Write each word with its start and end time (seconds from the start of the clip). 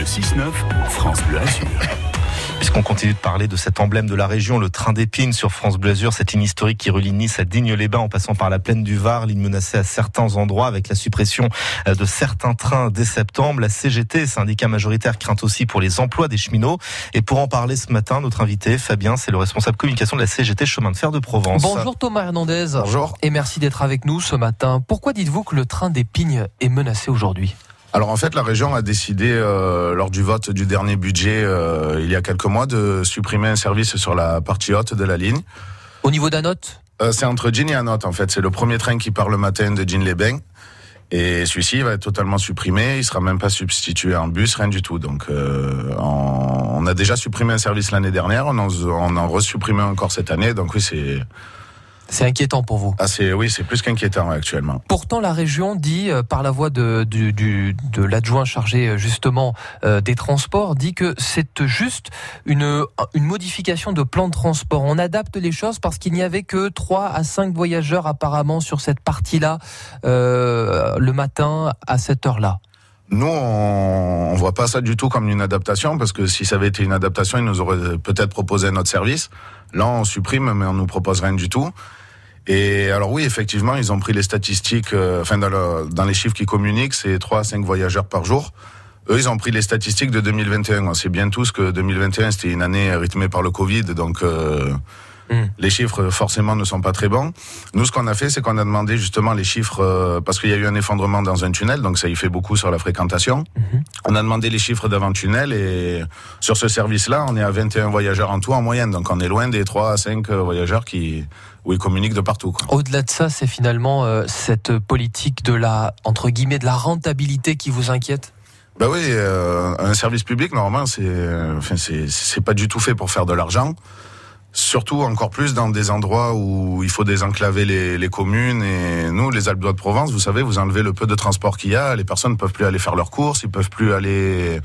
Le 0.00 0.06
6-9, 0.06 0.50
France 0.88 1.22
Bleu 1.24 1.40
Azur. 1.40 1.68
Puisqu'on 2.56 2.82
continue 2.82 3.12
de 3.12 3.18
parler 3.18 3.48
de 3.48 3.56
cet 3.56 3.80
emblème 3.80 4.06
de 4.06 4.14
la 4.14 4.26
région, 4.26 4.58
le 4.58 4.70
train 4.70 4.94
d'épines 4.94 5.34
sur 5.34 5.52
France 5.52 5.76
Bleu 5.76 5.90
Azur, 5.90 6.14
cette 6.14 6.32
ligne 6.32 6.44
historique 6.44 6.78
qui 6.78 6.88
relie 6.88 7.12
Nice 7.12 7.38
à 7.38 7.44
Digne-les-Bains 7.44 7.98
en 7.98 8.08
passant 8.08 8.34
par 8.34 8.48
la 8.48 8.58
plaine 8.58 8.82
du 8.82 8.96
Var, 8.96 9.26
ligne 9.26 9.42
menacée 9.42 9.76
à 9.76 9.84
certains 9.84 10.36
endroits 10.36 10.68
avec 10.68 10.88
la 10.88 10.94
suppression 10.94 11.50
euh, 11.86 11.94
de 11.94 12.06
certains 12.06 12.54
trains 12.54 12.88
dès 12.88 13.04
septembre. 13.04 13.60
La 13.60 13.68
CGT, 13.68 14.26
syndicat 14.26 14.68
majoritaire, 14.68 15.18
craint 15.18 15.36
aussi 15.42 15.66
pour 15.66 15.82
les 15.82 16.00
emplois 16.00 16.28
des 16.28 16.38
cheminots. 16.38 16.78
Et 17.12 17.20
pour 17.20 17.38
en 17.38 17.46
parler 17.46 17.76
ce 17.76 17.92
matin, 17.92 18.22
notre 18.22 18.40
invité, 18.40 18.78
Fabien, 18.78 19.18
c'est 19.18 19.32
le 19.32 19.36
responsable 19.36 19.76
communication 19.76 20.16
de 20.16 20.22
la 20.22 20.26
CGT 20.26 20.64
Chemin 20.64 20.92
de 20.92 20.96
Fer 20.96 21.10
de 21.10 21.18
Provence. 21.18 21.60
Bonjour 21.60 21.94
Thomas 21.98 22.24
Hernandez. 22.24 22.68
Bonjour. 22.72 23.18
Et 23.20 23.28
merci 23.28 23.60
d'être 23.60 23.82
avec 23.82 24.06
nous 24.06 24.22
ce 24.22 24.34
matin. 24.34 24.80
Pourquoi 24.80 25.12
dites-vous 25.12 25.42
que 25.42 25.54
le 25.54 25.66
train 25.66 25.90
d'épines 25.90 26.48
est 26.62 26.70
menacé 26.70 27.10
aujourd'hui? 27.10 27.54
Alors 27.92 28.10
en 28.10 28.16
fait, 28.16 28.34
la 28.34 28.42
région 28.42 28.74
a 28.74 28.82
décidé, 28.82 29.30
euh, 29.30 29.94
lors 29.94 30.10
du 30.10 30.22
vote 30.22 30.50
du 30.50 30.64
dernier 30.64 30.96
budget, 30.96 31.42
euh, 31.42 32.00
il 32.00 32.10
y 32.10 32.14
a 32.14 32.22
quelques 32.22 32.44
mois, 32.44 32.66
de 32.66 33.02
supprimer 33.04 33.48
un 33.48 33.56
service 33.56 33.96
sur 33.96 34.14
la 34.14 34.40
partie 34.40 34.72
haute 34.74 34.94
de 34.94 35.04
la 35.04 35.16
ligne. 35.16 35.40
Au 36.02 36.10
niveau 36.10 36.30
d'Anote 36.30 36.80
euh, 37.02 37.10
C'est 37.12 37.26
entre 37.26 37.50
Gin 37.50 37.68
et 37.68 37.74
Anote, 37.74 38.04
en 38.04 38.12
fait. 38.12 38.30
C'est 38.30 38.40
le 38.40 38.50
premier 38.50 38.78
train 38.78 38.96
qui 38.98 39.10
part 39.10 39.28
le 39.28 39.36
matin 39.36 39.72
de 39.72 39.82
Gin-les-Bains. 39.82 40.38
Et 41.10 41.44
celui-ci 41.44 41.80
va 41.80 41.94
être 41.94 42.02
totalement 42.02 42.38
supprimé. 42.38 42.98
Il 42.98 43.04
sera 43.04 43.20
même 43.20 43.40
pas 43.40 43.50
substitué 43.50 44.14
en 44.14 44.28
bus, 44.28 44.54
rien 44.54 44.68
du 44.68 44.80
tout. 44.80 45.00
Donc, 45.00 45.24
euh, 45.28 45.92
on, 45.98 46.86
a 46.86 46.94
déjà 46.94 47.16
supprimé 47.16 47.52
un 47.52 47.58
service 47.58 47.90
l'année 47.90 48.12
dernière. 48.12 48.46
On 48.46 48.56
en, 48.58 48.68
on 48.68 49.16
en 49.16 49.28
resupprimé 49.28 49.82
encore 49.82 50.12
cette 50.12 50.30
année. 50.30 50.54
Donc 50.54 50.74
oui, 50.74 50.80
c'est 50.80 51.20
c'est 52.10 52.24
inquiétant 52.26 52.62
pour 52.62 52.78
vous. 52.78 52.94
Ah, 52.98 53.06
c'est 53.06 53.32
oui, 53.32 53.48
c'est 53.48 53.62
plus 53.62 53.82
qu'inquiétant 53.82 54.30
actuellement. 54.30 54.82
Pourtant, 54.88 55.20
la 55.20 55.32
région 55.32 55.74
dit, 55.74 56.10
euh, 56.10 56.22
par 56.22 56.42
la 56.42 56.50
voix 56.50 56.68
de, 56.68 57.04
du, 57.04 57.32
du, 57.32 57.74
de 57.74 58.02
l'adjoint 58.02 58.44
chargé 58.44 58.88
euh, 58.88 58.98
justement 58.98 59.54
euh, 59.84 60.00
des 60.00 60.14
transports, 60.14 60.74
dit 60.74 60.92
que 60.92 61.14
c'est 61.18 61.66
juste 61.66 62.10
une, 62.44 62.84
une 63.14 63.24
modification 63.24 63.92
de 63.92 64.02
plan 64.02 64.26
de 64.28 64.32
transport. 64.32 64.82
On 64.82 64.98
adapte 64.98 65.36
les 65.36 65.52
choses 65.52 65.78
parce 65.78 65.98
qu'il 65.98 66.12
n'y 66.12 66.22
avait 66.22 66.42
que 66.42 66.68
3 66.68 67.06
à 67.06 67.24
5 67.24 67.54
voyageurs 67.54 68.06
apparemment 68.06 68.60
sur 68.60 68.80
cette 68.80 69.00
partie-là 69.00 69.58
euh, 70.04 70.96
le 70.98 71.12
matin 71.12 71.72
à 71.86 71.98
cette 71.98 72.26
heure-là. 72.26 72.58
Nous, 73.12 73.26
on, 73.26 74.30
on 74.30 74.34
voit 74.34 74.52
pas 74.52 74.68
ça 74.68 74.80
du 74.80 74.96
tout 74.96 75.08
comme 75.08 75.28
une 75.28 75.40
adaptation, 75.40 75.98
parce 75.98 76.12
que 76.12 76.26
si 76.26 76.44
ça 76.44 76.56
avait 76.56 76.68
été 76.68 76.84
une 76.84 76.92
adaptation, 76.92 77.38
ils 77.38 77.44
nous 77.44 77.60
auraient 77.60 77.98
peut-être 77.98 78.30
proposé 78.30 78.70
notre 78.70 78.88
service. 78.88 79.30
Là, 79.72 79.86
on 79.86 80.04
supprime, 80.04 80.52
mais 80.52 80.66
on 80.66 80.74
nous 80.74 80.86
propose 80.86 81.20
rien 81.20 81.32
du 81.32 81.48
tout. 81.48 81.70
Et 82.50 82.90
alors 82.90 83.12
oui, 83.12 83.22
effectivement, 83.22 83.76
ils 83.76 83.92
ont 83.92 84.00
pris 84.00 84.12
les 84.12 84.24
statistiques, 84.24 84.92
euh, 84.92 85.22
enfin 85.22 85.38
dans, 85.38 85.84
dans, 85.84 86.04
les 86.04 86.14
chiffres 86.14 86.34
qui 86.34 86.46
communiquent, 86.46 86.94
c'est 86.94 87.16
3 87.20 87.38
à 87.38 87.44
5 87.44 87.64
voyageurs 87.64 88.06
par 88.06 88.24
jour. 88.24 88.52
Eux, 89.08 89.18
ils 89.18 89.28
ont 89.28 89.36
pris 89.36 89.52
les 89.52 89.62
statistiques 89.62 90.10
de 90.10 90.18
2021. 90.18 90.84
On 90.88 90.94
sait 90.94 91.10
bien 91.10 91.30
tous 91.30 91.52
que 91.52 91.70
2021, 91.70 92.32
c'était 92.32 92.50
une 92.50 92.62
année 92.62 92.92
rythmée 92.96 93.28
par 93.28 93.42
le 93.42 93.52
Covid, 93.52 93.84
donc 93.94 94.24
euh, 94.24 94.72
mm. 95.30 95.50
les 95.58 95.70
chiffres 95.70 96.10
forcément 96.10 96.56
ne 96.56 96.64
sont 96.64 96.80
pas 96.80 96.92
très 96.92 97.08
bons. 97.08 97.32
Nous, 97.74 97.84
ce 97.84 97.92
qu'on 97.92 98.06
a 98.06 98.14
fait, 98.14 98.30
c'est 98.30 98.40
qu'on 98.40 98.58
a 98.58 98.64
demandé 98.64 98.96
justement 98.98 99.32
les 99.32 99.44
chiffres, 99.44 99.80
euh, 99.80 100.20
parce 100.20 100.38
qu'il 100.40 100.50
y 100.50 100.52
a 100.52 100.56
eu 100.56 100.66
un 100.66 100.74
effondrement 100.74 101.22
dans 101.22 101.44
un 101.44 101.52
tunnel, 101.52 101.80
donc 101.82 101.98
ça 101.98 102.08
y 102.08 102.16
fait 102.16 102.28
beaucoup 102.28 102.56
sur 102.56 102.70
la 102.70 102.78
fréquentation. 102.78 103.44
-hmm. 103.56 103.82
On 104.08 104.14
a 104.14 104.22
demandé 104.22 104.50
les 104.50 104.58
chiffres 104.58 104.88
d'avant-tunnel 104.88 105.52
et 105.52 106.02
sur 106.40 106.56
ce 106.56 106.68
service-là, 106.68 107.24
on 107.28 107.36
est 107.36 107.42
à 107.42 107.50
21 107.50 107.88
voyageurs 107.90 108.30
en 108.30 108.40
tout 108.40 108.52
en 108.52 108.62
moyenne, 108.62 108.90
donc 108.90 109.10
on 109.10 109.20
est 109.20 109.28
loin 109.28 109.48
des 109.48 109.64
3 109.64 109.92
à 109.92 109.96
5 109.96 110.30
voyageurs 110.30 110.84
qui 110.84 111.24
où 111.64 111.72
ils 111.74 111.78
communiquent 111.78 112.14
de 112.14 112.20
partout. 112.22 112.54
Au-delà 112.68 113.02
de 113.02 113.10
ça, 113.10 113.28
c'est 113.28 113.46
finalement 113.46 114.04
euh, 114.04 114.24
cette 114.26 114.78
politique 114.78 115.44
de 115.44 115.52
la 115.52 115.94
entre 116.04 116.30
guillemets 116.30 116.58
de 116.58 116.64
la 116.64 116.74
rentabilité 116.74 117.56
qui 117.56 117.70
vous 117.70 117.90
inquiète? 117.90 118.32
Bah 118.78 118.86
oui, 118.90 119.00
euh, 119.10 119.74
un 119.78 119.94
service 119.94 120.22
public 120.22 120.54
normalement 120.54 120.86
c'est 120.86 121.10
enfin 121.58 121.76
c'est 121.76 122.40
pas 122.40 122.54
du 122.54 122.66
tout 122.68 122.80
fait 122.80 122.94
pour 122.94 123.10
faire 123.10 123.26
de 123.26 123.34
l'argent. 123.34 123.74
Surtout 124.52 125.02
encore 125.02 125.30
plus 125.30 125.54
dans 125.54 125.68
des 125.68 125.90
endroits 125.90 126.34
où 126.34 126.82
il 126.82 126.90
faut 126.90 127.04
désenclaver 127.04 127.64
les, 127.64 128.08
communes. 128.08 128.62
Et 128.62 129.10
nous 129.10 129.30
les 129.30 129.48
Alpes 129.48 129.60
de 129.60 129.72
Provence, 129.72 130.10
vous 130.10 130.18
savez, 130.18 130.42
vous 130.42 130.58
enlevez 130.58 130.82
le 130.82 130.92
peu 130.92 131.06
de 131.06 131.14
transport 131.14 131.56
qu'il 131.56 131.70
y 131.70 131.76
a, 131.76 131.94
les 131.94 132.04
personnes 132.04 132.32
ne 132.32 132.36
peuvent 132.36 132.52
plus 132.52 132.64
aller 132.64 132.80
faire 132.80 132.96
leurs 132.96 133.10
courses, 133.10 133.42
ils 133.44 133.50
peuvent 133.50 133.70
plus 133.70 133.92
aller 133.92 134.60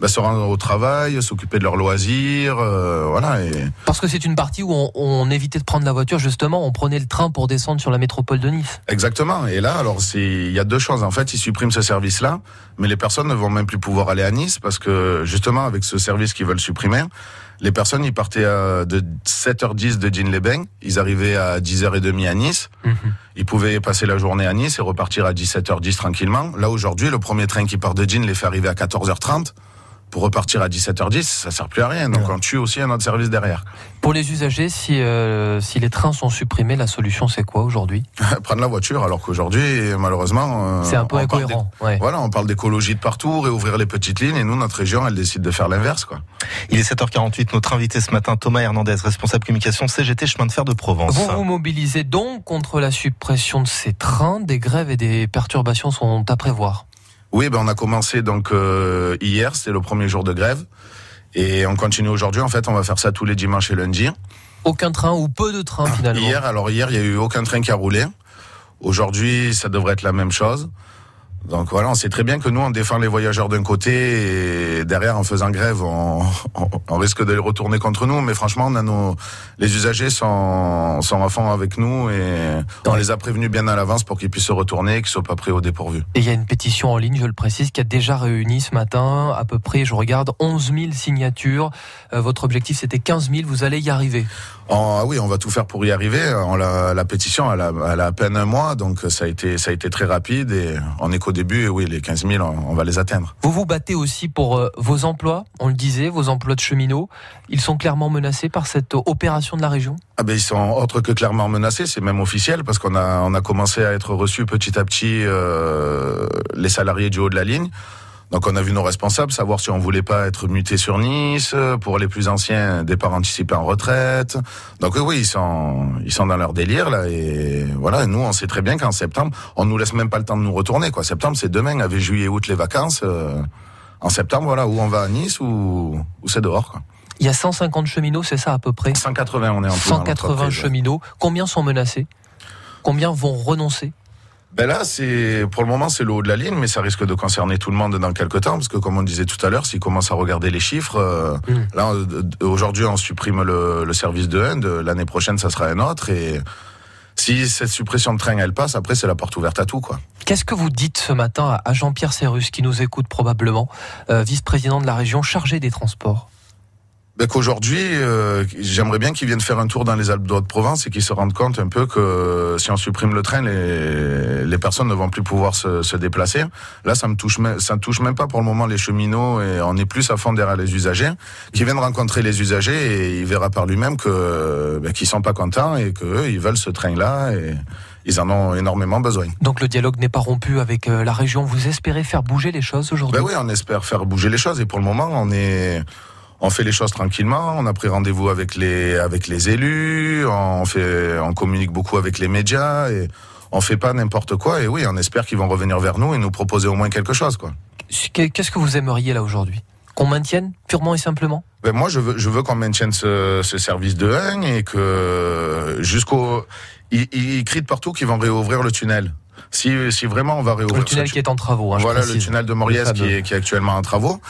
bah, 0.00 0.08
se 0.08 0.20
rendre 0.20 0.48
au 0.48 0.56
travail, 0.56 1.22
s'occuper 1.22 1.58
de 1.58 1.64
leurs 1.64 1.76
loisirs, 1.76 2.58
euh, 2.58 3.06
voilà. 3.08 3.42
Et... 3.42 3.50
Parce 3.84 4.00
que 4.00 4.08
c'est 4.08 4.24
une 4.24 4.34
partie 4.34 4.62
où 4.62 4.72
on, 4.72 4.90
on, 4.94 5.30
évitait 5.30 5.58
de 5.58 5.64
prendre 5.64 5.84
la 5.84 5.92
voiture 5.92 6.18
justement, 6.18 6.66
on 6.66 6.72
prenait 6.72 6.98
le 6.98 7.06
train 7.06 7.30
pour 7.30 7.46
descendre 7.46 7.80
sur 7.80 7.90
la 7.90 7.98
métropole 7.98 8.40
de 8.40 8.48
Nice. 8.48 8.80
Exactement. 8.88 9.46
Et 9.46 9.60
là, 9.60 9.76
alors 9.76 10.00
c'est, 10.00 10.20
il 10.20 10.52
y 10.52 10.60
a 10.60 10.64
deux 10.64 10.78
choses. 10.78 11.02
En 11.02 11.10
fait, 11.10 11.34
ils 11.34 11.38
suppriment 11.38 11.70
ce 11.70 11.82
service-là, 11.82 12.40
mais 12.78 12.88
les 12.88 12.96
personnes 12.96 13.28
ne 13.28 13.34
vont 13.34 13.50
même 13.50 13.66
plus 13.66 13.78
pouvoir 13.78 14.08
aller 14.08 14.22
à 14.22 14.30
Nice 14.30 14.58
parce 14.58 14.78
que 14.78 15.22
justement 15.24 15.66
avec 15.66 15.84
ce 15.84 15.98
service 15.98 16.34
qu'ils 16.34 16.46
veulent 16.46 16.60
supprimer. 16.60 17.02
Les 17.60 17.72
personnes, 17.72 18.04
ils 18.04 18.12
partaient 18.12 18.44
à, 18.44 18.84
de 18.84 19.02
7h10 19.26 19.96
de 19.98 20.08
Digne-les-Bains, 20.08 20.64
ils 20.82 20.98
arrivaient 20.98 21.36
à 21.36 21.58
10h30 21.58 22.28
à 22.28 22.34
Nice. 22.34 22.68
Mmh. 22.84 22.90
Ils 23.36 23.46
pouvaient 23.46 23.80
passer 23.80 24.06
la 24.06 24.18
journée 24.18 24.46
à 24.46 24.52
Nice 24.52 24.78
et 24.78 24.82
repartir 24.82 25.24
à 25.24 25.32
17h10 25.32 25.96
tranquillement. 25.96 26.52
Là, 26.58 26.68
aujourd'hui, 26.68 27.08
le 27.08 27.18
premier 27.18 27.46
train 27.46 27.64
qui 27.64 27.78
part 27.78 27.94
de 27.94 28.04
Digne 28.04 28.26
les 28.26 28.34
fait 28.34 28.46
arriver 28.46 28.68
à 28.68 28.74
14h30 28.74 29.52
pour 30.16 30.22
repartir 30.22 30.62
à 30.62 30.68
17h10, 30.70 31.24
ça 31.24 31.50
sert 31.50 31.68
plus 31.68 31.82
à 31.82 31.88
rien. 31.88 32.08
Donc 32.08 32.26
on 32.30 32.38
tue 32.38 32.56
aussi 32.56 32.80
un 32.80 32.88
autre 32.88 33.04
service 33.04 33.28
derrière. 33.28 33.66
Pour 34.00 34.14
les 34.14 34.32
usagers, 34.32 34.70
si, 34.70 34.98
euh, 34.98 35.60
si 35.60 35.78
les 35.78 35.90
trains 35.90 36.14
sont 36.14 36.30
supprimés, 36.30 36.74
la 36.74 36.86
solution 36.86 37.28
c'est 37.28 37.44
quoi 37.44 37.64
aujourd'hui? 37.64 38.02
Prendre 38.42 38.62
la 38.62 38.66
voiture, 38.66 39.04
alors 39.04 39.20
qu'aujourd'hui, 39.20 39.60
malheureusement... 39.98 40.80
Euh, 40.80 40.84
c'est 40.84 40.96
un 40.96 41.04
peu 41.04 41.18
incohérent. 41.18 41.70
Ouais. 41.82 41.98
Voilà, 42.00 42.18
on 42.18 42.30
parle 42.30 42.46
d'écologie 42.46 42.94
de 42.94 42.98
partout, 42.98 43.42
réouvrir 43.42 43.76
les 43.76 43.84
petites 43.84 44.20
lignes, 44.20 44.36
et 44.36 44.44
nous, 44.44 44.56
notre 44.56 44.76
région, 44.76 45.06
elle 45.06 45.14
décide 45.14 45.42
de 45.42 45.50
faire 45.50 45.68
l'inverse. 45.68 46.06
quoi. 46.06 46.20
Il 46.70 46.78
est 46.78 46.90
7h48, 46.90 47.52
notre 47.52 47.74
invité 47.74 48.00
ce 48.00 48.10
matin, 48.10 48.36
Thomas 48.36 48.60
Hernandez, 48.60 48.94
responsable 48.94 49.44
communication 49.44 49.86
CGT 49.86 50.26
Chemin 50.26 50.46
de 50.46 50.52
Fer 50.52 50.64
de 50.64 50.72
Provence. 50.72 51.14
Vous 51.14 51.36
vous 51.36 51.44
mobilisez 51.44 52.04
donc 52.04 52.42
contre 52.42 52.80
la 52.80 52.90
suppression 52.90 53.60
de 53.60 53.68
ces 53.68 53.92
trains, 53.92 54.40
des 54.40 54.58
grèves 54.60 54.90
et 54.90 54.96
des 54.96 55.26
perturbations 55.26 55.90
sont 55.90 56.24
à 56.30 56.36
prévoir 56.38 56.86
oui, 57.32 57.48
ben 57.48 57.58
on 57.60 57.68
a 57.68 57.74
commencé 57.74 58.22
donc 58.22 58.52
euh, 58.52 59.16
hier, 59.20 59.54
c'était 59.56 59.72
le 59.72 59.80
premier 59.80 60.08
jour 60.08 60.24
de 60.24 60.32
grève, 60.32 60.64
et 61.34 61.66
on 61.66 61.76
continue 61.76 62.08
aujourd'hui. 62.08 62.40
En 62.40 62.48
fait, 62.48 62.68
on 62.68 62.72
va 62.72 62.82
faire 62.82 62.98
ça 62.98 63.12
tous 63.12 63.24
les 63.24 63.34
dimanches 63.34 63.70
et 63.70 63.74
lundis. 63.74 64.10
Aucun 64.64 64.90
train 64.90 65.12
ou 65.12 65.28
peu 65.28 65.52
de 65.52 65.62
trains 65.62 65.86
finalement. 65.86 66.20
Hier, 66.20 66.44
alors 66.44 66.70
hier, 66.70 66.90
il 66.90 66.96
y 66.96 67.00
a 67.00 67.02
eu 67.02 67.16
aucun 67.16 67.44
train 67.44 67.60
qui 67.60 67.70
a 67.70 67.74
roulé. 67.74 68.04
Aujourd'hui, 68.80 69.54
ça 69.54 69.68
devrait 69.68 69.92
être 69.94 70.02
la 70.02 70.12
même 70.12 70.32
chose. 70.32 70.70
Donc 71.48 71.70
voilà, 71.70 71.90
on 71.90 71.94
sait 71.94 72.08
très 72.08 72.24
bien 72.24 72.38
que 72.38 72.48
nous, 72.48 72.60
on 72.60 72.70
défend 72.70 72.98
les 72.98 73.06
voyageurs 73.06 73.48
d'un 73.48 73.62
côté 73.62 74.80
et 74.80 74.84
derrière, 74.84 75.16
en 75.16 75.22
faisant 75.22 75.50
grève, 75.50 75.82
on, 75.82 76.22
on, 76.54 76.68
on, 76.88 76.98
risque 76.98 77.24
de 77.24 77.32
les 77.32 77.38
retourner 77.38 77.78
contre 77.78 78.06
nous. 78.06 78.20
Mais 78.20 78.34
franchement, 78.34 78.66
on 78.66 78.74
a 78.74 78.82
nos, 78.82 79.14
les 79.58 79.74
usagers 79.76 80.10
sont, 80.10 81.00
sont 81.02 81.22
à 81.22 81.28
fond 81.28 81.50
avec 81.50 81.78
nous 81.78 82.10
et 82.10 82.62
on 82.86 82.94
les 82.94 83.10
a 83.10 83.16
prévenus 83.16 83.50
bien 83.50 83.68
à 83.68 83.76
l'avance 83.76 84.02
pour 84.02 84.18
qu'ils 84.18 84.30
puissent 84.30 84.46
se 84.46 84.52
retourner 84.52 84.96
et 84.96 85.02
qu'ils 85.02 85.10
soient 85.10 85.22
pas 85.22 85.36
pris 85.36 85.52
au 85.52 85.60
dépourvu. 85.60 86.02
Et 86.14 86.20
il 86.20 86.24
y 86.24 86.30
a 86.30 86.32
une 86.32 86.46
pétition 86.46 86.92
en 86.92 86.98
ligne, 86.98 87.18
je 87.20 87.26
le 87.26 87.32
précise, 87.32 87.70
qui 87.70 87.80
a 87.80 87.84
déjà 87.84 88.16
réuni 88.16 88.60
ce 88.60 88.74
matin 88.74 89.32
à 89.36 89.44
peu 89.44 89.58
près, 89.58 89.84
je 89.84 89.94
regarde, 89.94 90.30
11 90.40 90.72
000 90.72 90.92
signatures. 90.92 91.70
Euh, 92.12 92.20
votre 92.20 92.44
objectif, 92.44 92.78
c'était 92.78 92.98
15 92.98 93.30
000. 93.30 93.42
Vous 93.46 93.62
allez 93.62 93.78
y 93.78 93.90
arriver 93.90 94.26
Ah 94.68 95.04
oui, 95.06 95.20
on 95.20 95.28
va 95.28 95.38
tout 95.38 95.50
faire 95.50 95.66
pour 95.66 95.84
y 95.84 95.92
arriver. 95.92 96.34
On 96.46 96.56
la, 96.56 97.04
pétition, 97.04 97.52
elle 97.52 97.60
a, 97.60 97.72
elle 97.92 98.00
a 98.00 98.06
à 98.06 98.12
peine 98.12 98.36
un 98.36 98.46
mois, 98.46 98.74
donc 98.74 99.00
ça 99.08 99.26
a 99.26 99.28
été, 99.28 99.58
ça 99.58 99.70
a 99.70 99.74
été 99.74 99.90
très 99.90 100.06
rapide 100.06 100.50
et 100.50 100.76
on 100.98 101.12
est 101.12 101.18
début, 101.36 101.68
oui, 101.68 101.84
les 101.86 102.00
15 102.00 102.26
000, 102.26 102.42
on 102.44 102.74
va 102.74 102.84
les 102.84 102.98
atteindre. 102.98 103.36
Vous 103.42 103.52
vous 103.52 103.66
battez 103.66 103.94
aussi 103.94 104.28
pour 104.28 104.56
euh, 104.56 104.70
vos 104.76 105.04
emplois, 105.04 105.44
on 105.60 105.68
le 105.68 105.74
disait, 105.74 106.08
vos 106.08 106.28
emplois 106.28 106.54
de 106.54 106.60
cheminots. 106.60 107.08
Ils 107.48 107.60
sont 107.60 107.76
clairement 107.76 108.08
menacés 108.08 108.48
par 108.48 108.66
cette 108.66 108.94
opération 108.94 109.56
de 109.56 109.62
la 109.62 109.68
région? 109.68 109.96
Ah 110.16 110.22
ben 110.22 110.32
ils 110.32 110.40
sont 110.40 110.70
autres 110.70 111.00
que 111.00 111.12
clairement 111.12 111.48
menacés, 111.48 111.86
c'est 111.86 112.00
même 112.00 112.20
officiel 112.20 112.64
parce 112.64 112.78
qu'on 112.78 112.94
a 112.94 113.20
on 113.20 113.34
a 113.34 113.40
commencé 113.42 113.84
à 113.84 113.92
être 113.92 114.14
reçus 114.14 114.46
petit 114.46 114.78
à 114.78 114.84
petit 114.84 115.22
euh, 115.24 116.26
les 116.54 116.70
salariés 116.70 117.10
du 117.10 117.18
haut 117.18 117.28
de 117.28 117.36
la 117.36 117.44
ligne. 117.44 117.68
Donc 118.30 118.46
on 118.46 118.56
a 118.56 118.62
vu 118.62 118.72
nos 118.72 118.82
responsables 118.82 119.30
savoir 119.30 119.60
si 119.60 119.70
on 119.70 119.78
voulait 119.78 120.02
pas 120.02 120.26
être 120.26 120.48
muté 120.48 120.76
sur 120.76 120.98
Nice 120.98 121.54
pour 121.80 121.98
les 121.98 122.08
plus 122.08 122.26
anciens 122.28 122.82
départ 122.82 123.14
anticipé 123.14 123.54
en 123.54 123.64
retraite. 123.64 124.36
Donc 124.80 124.94
oui, 124.96 125.00
oui 125.00 125.18
ils 125.20 125.26
sont 125.26 125.92
ils 126.04 126.12
sont 126.12 126.26
dans 126.26 126.36
leur 126.36 126.52
délire 126.52 126.90
là 126.90 127.06
et 127.08 127.64
voilà 127.78 128.06
nous 128.06 128.18
on 128.18 128.32
sait 128.32 128.48
très 128.48 128.62
bien 128.62 128.76
qu'en 128.78 128.90
septembre 128.92 129.36
on 129.54 129.64
nous 129.64 129.78
laisse 129.78 129.92
même 129.92 130.10
pas 130.10 130.18
le 130.18 130.24
temps 130.24 130.36
de 130.36 130.42
nous 130.42 130.52
retourner 130.52 130.90
quoi. 130.90 131.04
Septembre 131.04 131.36
c'est 131.36 131.50
demain 131.50 131.78
avec 131.80 132.00
juillet 132.00 132.28
août 132.28 132.48
les 132.48 132.56
vacances. 132.56 133.00
Euh, 133.04 133.40
en 134.00 134.08
septembre 134.08 134.46
voilà 134.46 134.66
où 134.66 134.78
on 134.80 134.88
va 134.88 135.02
à 135.02 135.08
Nice 135.08 135.38
ou 135.40 136.04
ou 136.22 136.28
c'est 136.28 136.40
dehors 136.40 136.72
quoi. 136.72 136.82
Il 137.18 137.26
y 137.26 137.28
a 137.28 137.32
150 137.32 137.86
cheminots, 137.86 138.22
c'est 138.22 138.36
ça 138.36 138.52
à 138.52 138.58
peu 138.58 138.72
près? 138.72 138.94
180, 138.94 139.52
on 139.52 139.64
est 139.64 139.68
en 139.68 139.72
tout 139.72 139.78
180 139.78 140.50
cheminots. 140.50 141.00
Combien 141.18 141.46
sont 141.46 141.62
menacés? 141.62 142.06
Combien 142.82 143.10
vont 143.10 143.32
renoncer? 143.32 143.92
Ben 144.52 144.66
là, 144.66 144.84
c'est 144.84 145.44
pour 145.50 145.62
le 145.62 145.68
moment 145.68 145.88
c'est 145.88 146.04
le 146.04 146.12
haut 146.12 146.22
de 146.22 146.28
la 146.28 146.36
ligne, 146.36 146.54
mais 146.54 146.66
ça 146.66 146.80
risque 146.80 147.04
de 147.04 147.14
concerner 147.14 147.58
tout 147.58 147.70
le 147.70 147.76
monde 147.76 147.98
dans 147.98 148.12
quelques 148.12 148.40
temps, 148.40 148.54
parce 148.54 148.68
que 148.68 148.78
comme 148.78 148.96
on 148.96 149.02
disait 149.02 149.26
tout 149.26 149.44
à 149.44 149.50
l'heure, 149.50 149.66
s'ils 149.66 149.80
commencent 149.80 150.10
à 150.10 150.14
regarder 150.14 150.50
les 150.50 150.60
chiffres, 150.60 150.96
euh, 150.96 151.36
mmh. 151.48 151.76
là 151.76 151.92
aujourd'hui 152.40 152.84
on 152.84 152.96
supprime 152.96 153.42
le, 153.42 153.84
le 153.84 153.92
service 153.92 154.28
de 154.28 154.40
1, 154.40 154.82
l'année 154.82 155.04
prochaine 155.04 155.36
ça 155.36 155.50
sera 155.50 155.66
un 155.66 155.78
autre, 155.78 156.10
et 156.10 156.40
si 157.16 157.48
cette 157.48 157.68
suppression 157.68 158.14
de 158.14 158.18
train 158.18 158.38
elle 158.38 158.54
passe, 158.54 158.76
après 158.76 158.94
c'est 158.94 159.06
la 159.06 159.14
porte 159.14 159.36
ouverte 159.36 159.58
à 159.58 159.66
tout 159.66 159.80
quoi. 159.80 160.00
Qu'est-ce 160.24 160.44
que 160.44 160.54
vous 160.54 160.70
dites 160.70 160.98
ce 160.98 161.12
matin 161.12 161.58
à 161.64 161.72
Jean-Pierre 161.72 162.12
Serrus 162.12 162.50
qui 162.50 162.62
nous 162.62 162.82
écoute 162.82 163.08
probablement, 163.08 163.68
euh, 164.10 164.22
vice-président 164.22 164.80
de 164.80 164.86
la 164.86 164.94
région 164.94 165.22
chargé 165.22 165.60
des 165.60 165.70
transports? 165.70 166.30
Ben 167.16 167.26
qu'aujourd'hui, 167.26 167.80
euh, 167.80 168.44
j'aimerais 168.58 168.98
bien 168.98 169.12
qu'ils 169.12 169.26
viennent 169.26 169.40
faire 169.40 169.58
un 169.58 169.66
tour 169.66 169.84
dans 169.84 169.94
les 169.94 170.10
Alpes 170.10 170.26
de 170.26 170.34
Haute-Provence 170.34 170.86
et 170.86 170.90
qu'ils 170.90 171.02
se 171.02 171.14
rendent 171.14 171.32
compte 171.32 171.58
un 171.58 171.68
peu 171.68 171.86
que 171.86 172.56
si 172.58 172.70
on 172.70 172.76
supprime 172.76 173.14
le 173.14 173.22
train, 173.22 173.40
les, 173.40 174.44
les 174.44 174.58
personnes 174.58 174.88
ne 174.88 174.94
vont 174.94 175.08
plus 175.08 175.22
pouvoir 175.22 175.54
se, 175.54 175.80
se 175.82 175.96
déplacer. 175.96 176.44
Là, 176.84 176.94
ça 176.94 177.08
me 177.08 177.16
touche, 177.16 177.38
ça 177.58 177.74
ne 177.74 177.80
touche 177.80 178.00
même 178.00 178.14
pas 178.14 178.26
pour 178.26 178.40
le 178.40 178.44
moment 178.44 178.66
les 178.66 178.76
cheminots 178.76 179.40
et 179.40 179.62
on 179.62 179.76
est 179.78 179.86
plus 179.86 180.10
à 180.10 180.18
fond 180.18 180.34
derrière 180.34 180.56
les 180.56 180.74
usagers. 180.74 181.10
Qui 181.54 181.64
viennent 181.64 181.78
rencontrer 181.78 182.20
les 182.20 182.42
usagers 182.42 182.74
et 182.74 183.20
il 183.20 183.24
verra 183.24 183.48
par 183.48 183.64
lui-même 183.64 183.96
que 183.96 184.78
ben, 184.82 184.92
qu'ils 184.92 185.06
sont 185.06 185.22
pas 185.22 185.32
contents 185.32 185.76
et 185.76 185.94
que 185.94 186.28
ils 186.28 186.38
veulent 186.38 186.58
ce 186.58 186.68
train-là 186.68 187.32
et 187.32 187.54
ils 188.04 188.20
en 188.20 188.28
ont 188.28 188.54
énormément 188.54 189.00
besoin. 189.00 189.26
Donc 189.40 189.62
le 189.62 189.68
dialogue 189.68 189.96
n'est 189.98 190.10
pas 190.10 190.20
rompu 190.20 190.60
avec 190.60 190.86
euh, 190.86 191.02
la 191.02 191.14
région. 191.14 191.44
Vous 191.44 191.66
espérez 191.66 192.04
faire 192.04 192.22
bouger 192.22 192.52
les 192.52 192.62
choses 192.62 192.92
aujourd'hui? 192.92 193.18
Ben 193.18 193.26
oui, 193.26 193.32
on 193.38 193.48
espère 193.48 193.86
faire 193.86 194.04
bouger 194.04 194.28
les 194.28 194.38
choses 194.38 194.60
et 194.60 194.66
pour 194.66 194.78
le 194.78 194.84
moment, 194.84 195.08
on 195.10 195.30
est 195.32 195.82
on 196.40 196.50
fait 196.50 196.64
les 196.64 196.72
choses 196.72 196.90
tranquillement. 196.90 197.54
On 197.56 197.66
a 197.66 197.72
pris 197.72 197.88
rendez-vous 197.88 198.28
avec 198.28 198.56
les 198.56 198.96
avec 198.96 199.26
les 199.26 199.48
élus. 199.48 200.26
On 200.26 200.64
fait, 200.64 201.18
on 201.18 201.32
communique 201.32 201.70
beaucoup 201.70 201.96
avec 201.96 202.18
les 202.18 202.28
médias 202.28 202.90
et 202.90 203.08
on 203.52 203.60
fait 203.60 203.76
pas 203.76 203.92
n'importe 203.92 204.36
quoi. 204.36 204.62
Et 204.62 204.68
oui, 204.68 204.84
on 204.86 204.96
espère 204.96 205.26
qu'ils 205.26 205.38
vont 205.38 205.48
revenir 205.48 205.78
vers 205.78 205.98
nous 205.98 206.14
et 206.14 206.18
nous 206.18 206.30
proposer 206.30 206.68
au 206.68 206.74
moins 206.74 206.90
quelque 206.90 207.12
chose, 207.12 207.36
quoi. 207.36 207.52
Qu'est-ce 208.12 208.50
que 208.50 208.58
vous 208.58 208.76
aimeriez 208.76 209.12
là 209.12 209.22
aujourd'hui? 209.22 209.62
Qu'on 209.94 210.06
maintienne 210.06 210.52
purement 210.68 210.94
et 210.94 210.98
simplement? 210.98 211.44
Ben 211.62 211.72
moi, 211.72 211.88
je 211.88 212.00
veux, 212.00 212.18
je 212.18 212.28
veux 212.28 212.42
qu'on 212.42 212.56
maintienne 212.56 212.92
ce, 212.92 213.40
ce, 213.42 213.56
service 213.56 213.94
de 213.94 214.12
1 214.12 214.42
et 214.42 214.62
que 214.62 215.78
jusqu'au, 215.80 216.44
ils, 216.90 217.06
ils 217.12 217.44
crient 217.44 217.62
de 217.62 217.66
partout 217.66 217.92
qu'ils 217.92 218.06
vont 218.06 218.18
réouvrir 218.18 218.62
le 218.62 218.70
tunnel. 218.70 219.14
Si, 219.50 219.70
si 219.90 220.06
vraiment 220.06 220.38
on 220.38 220.42
va 220.42 220.54
réouvrir 220.54 220.80
le 220.80 220.84
tunnel 220.84 221.10
qui 221.10 221.18
est 221.18 221.28
en 221.28 221.36
travaux. 221.36 221.72
Hein, 221.72 221.78
voilà 221.80 222.04
le 222.04 222.18
tunnel 222.18 222.44
de 222.44 222.52
Moriès 222.52 222.92
qui 222.92 223.04
est, 223.04 223.22
qui 223.22 223.32
est 223.32 223.36
actuellement 223.36 223.76
en 223.76 223.82
travaux 223.82 224.20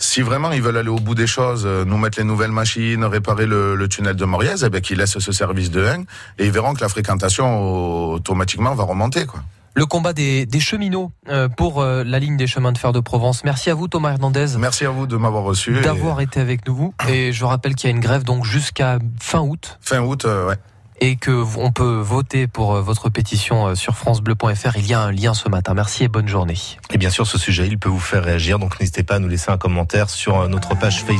si 0.00 0.22
vraiment 0.22 0.50
ils 0.50 0.62
veulent 0.62 0.78
aller 0.78 0.88
au 0.88 0.98
bout 0.98 1.14
des 1.14 1.28
choses, 1.28 1.64
euh, 1.66 1.84
nous 1.84 1.98
mettre 1.98 2.18
les 2.18 2.24
nouvelles 2.24 2.50
machines, 2.50 3.04
réparer 3.04 3.46
le, 3.46 3.76
le 3.76 3.88
tunnel 3.88 4.16
de 4.16 4.24
Moriez, 4.24 4.64
eh 4.64 4.68
bien 4.70 4.80
qu'ils 4.80 4.98
laissent 4.98 5.18
ce 5.18 5.32
service 5.32 5.70
de 5.70 5.84
1 5.86 6.00
et 6.38 6.46
ils 6.46 6.50
verront 6.50 6.74
que 6.74 6.80
la 6.80 6.88
fréquentation 6.88 8.12
automatiquement 8.14 8.74
va 8.74 8.84
remonter. 8.84 9.26
Quoi. 9.26 9.40
Le 9.74 9.86
combat 9.86 10.12
des, 10.12 10.46
des 10.46 10.58
cheminots 10.58 11.12
euh, 11.28 11.48
pour 11.48 11.80
euh, 11.80 12.02
la 12.04 12.18
ligne 12.18 12.36
des 12.36 12.46
chemins 12.46 12.72
de 12.72 12.78
fer 12.78 12.92
de 12.92 13.00
Provence. 13.00 13.44
Merci 13.44 13.70
à 13.70 13.74
vous 13.74 13.86
Thomas 13.86 14.12
Hernandez. 14.12 14.56
Merci 14.58 14.84
à 14.84 14.90
vous 14.90 15.06
de 15.06 15.16
m'avoir 15.16 15.44
reçu. 15.44 15.80
D'avoir 15.80 16.20
et... 16.20 16.24
été 16.24 16.40
avec 16.40 16.66
nous. 16.66 16.92
Et 17.08 17.32
je 17.32 17.44
rappelle 17.44 17.74
qu'il 17.74 17.88
y 17.88 17.92
a 17.92 17.94
une 17.94 18.02
grève 18.02 18.24
donc 18.24 18.44
jusqu'à 18.44 18.98
fin 19.20 19.40
août. 19.40 19.78
Fin 19.80 20.00
août, 20.00 20.24
euh, 20.24 20.48
ouais 20.48 20.56
et 21.00 21.16
que 21.16 21.44
on 21.58 21.72
peut 21.72 22.00
voter 22.00 22.46
pour 22.46 22.74
votre 22.74 23.08
pétition 23.08 23.74
sur 23.74 23.96
francebleu.fr. 23.96 24.76
Il 24.76 24.86
y 24.86 24.94
a 24.94 25.00
un 25.00 25.12
lien 25.12 25.34
ce 25.34 25.48
matin. 25.48 25.74
Merci 25.74 26.04
et 26.04 26.08
bonne 26.08 26.28
journée. 26.28 26.56
Et 26.90 26.98
bien 26.98 27.10
sûr, 27.10 27.26
ce 27.26 27.38
sujet, 27.38 27.66
il 27.66 27.78
peut 27.78 27.88
vous 27.88 27.98
faire 27.98 28.24
réagir, 28.24 28.58
donc 28.58 28.78
n'hésitez 28.80 29.02
pas 29.02 29.16
à 29.16 29.18
nous 29.18 29.28
laisser 29.28 29.50
un 29.50 29.58
commentaire 29.58 30.10
sur 30.10 30.48
notre 30.48 30.76
page 30.78 31.02
Facebook. 31.02 31.18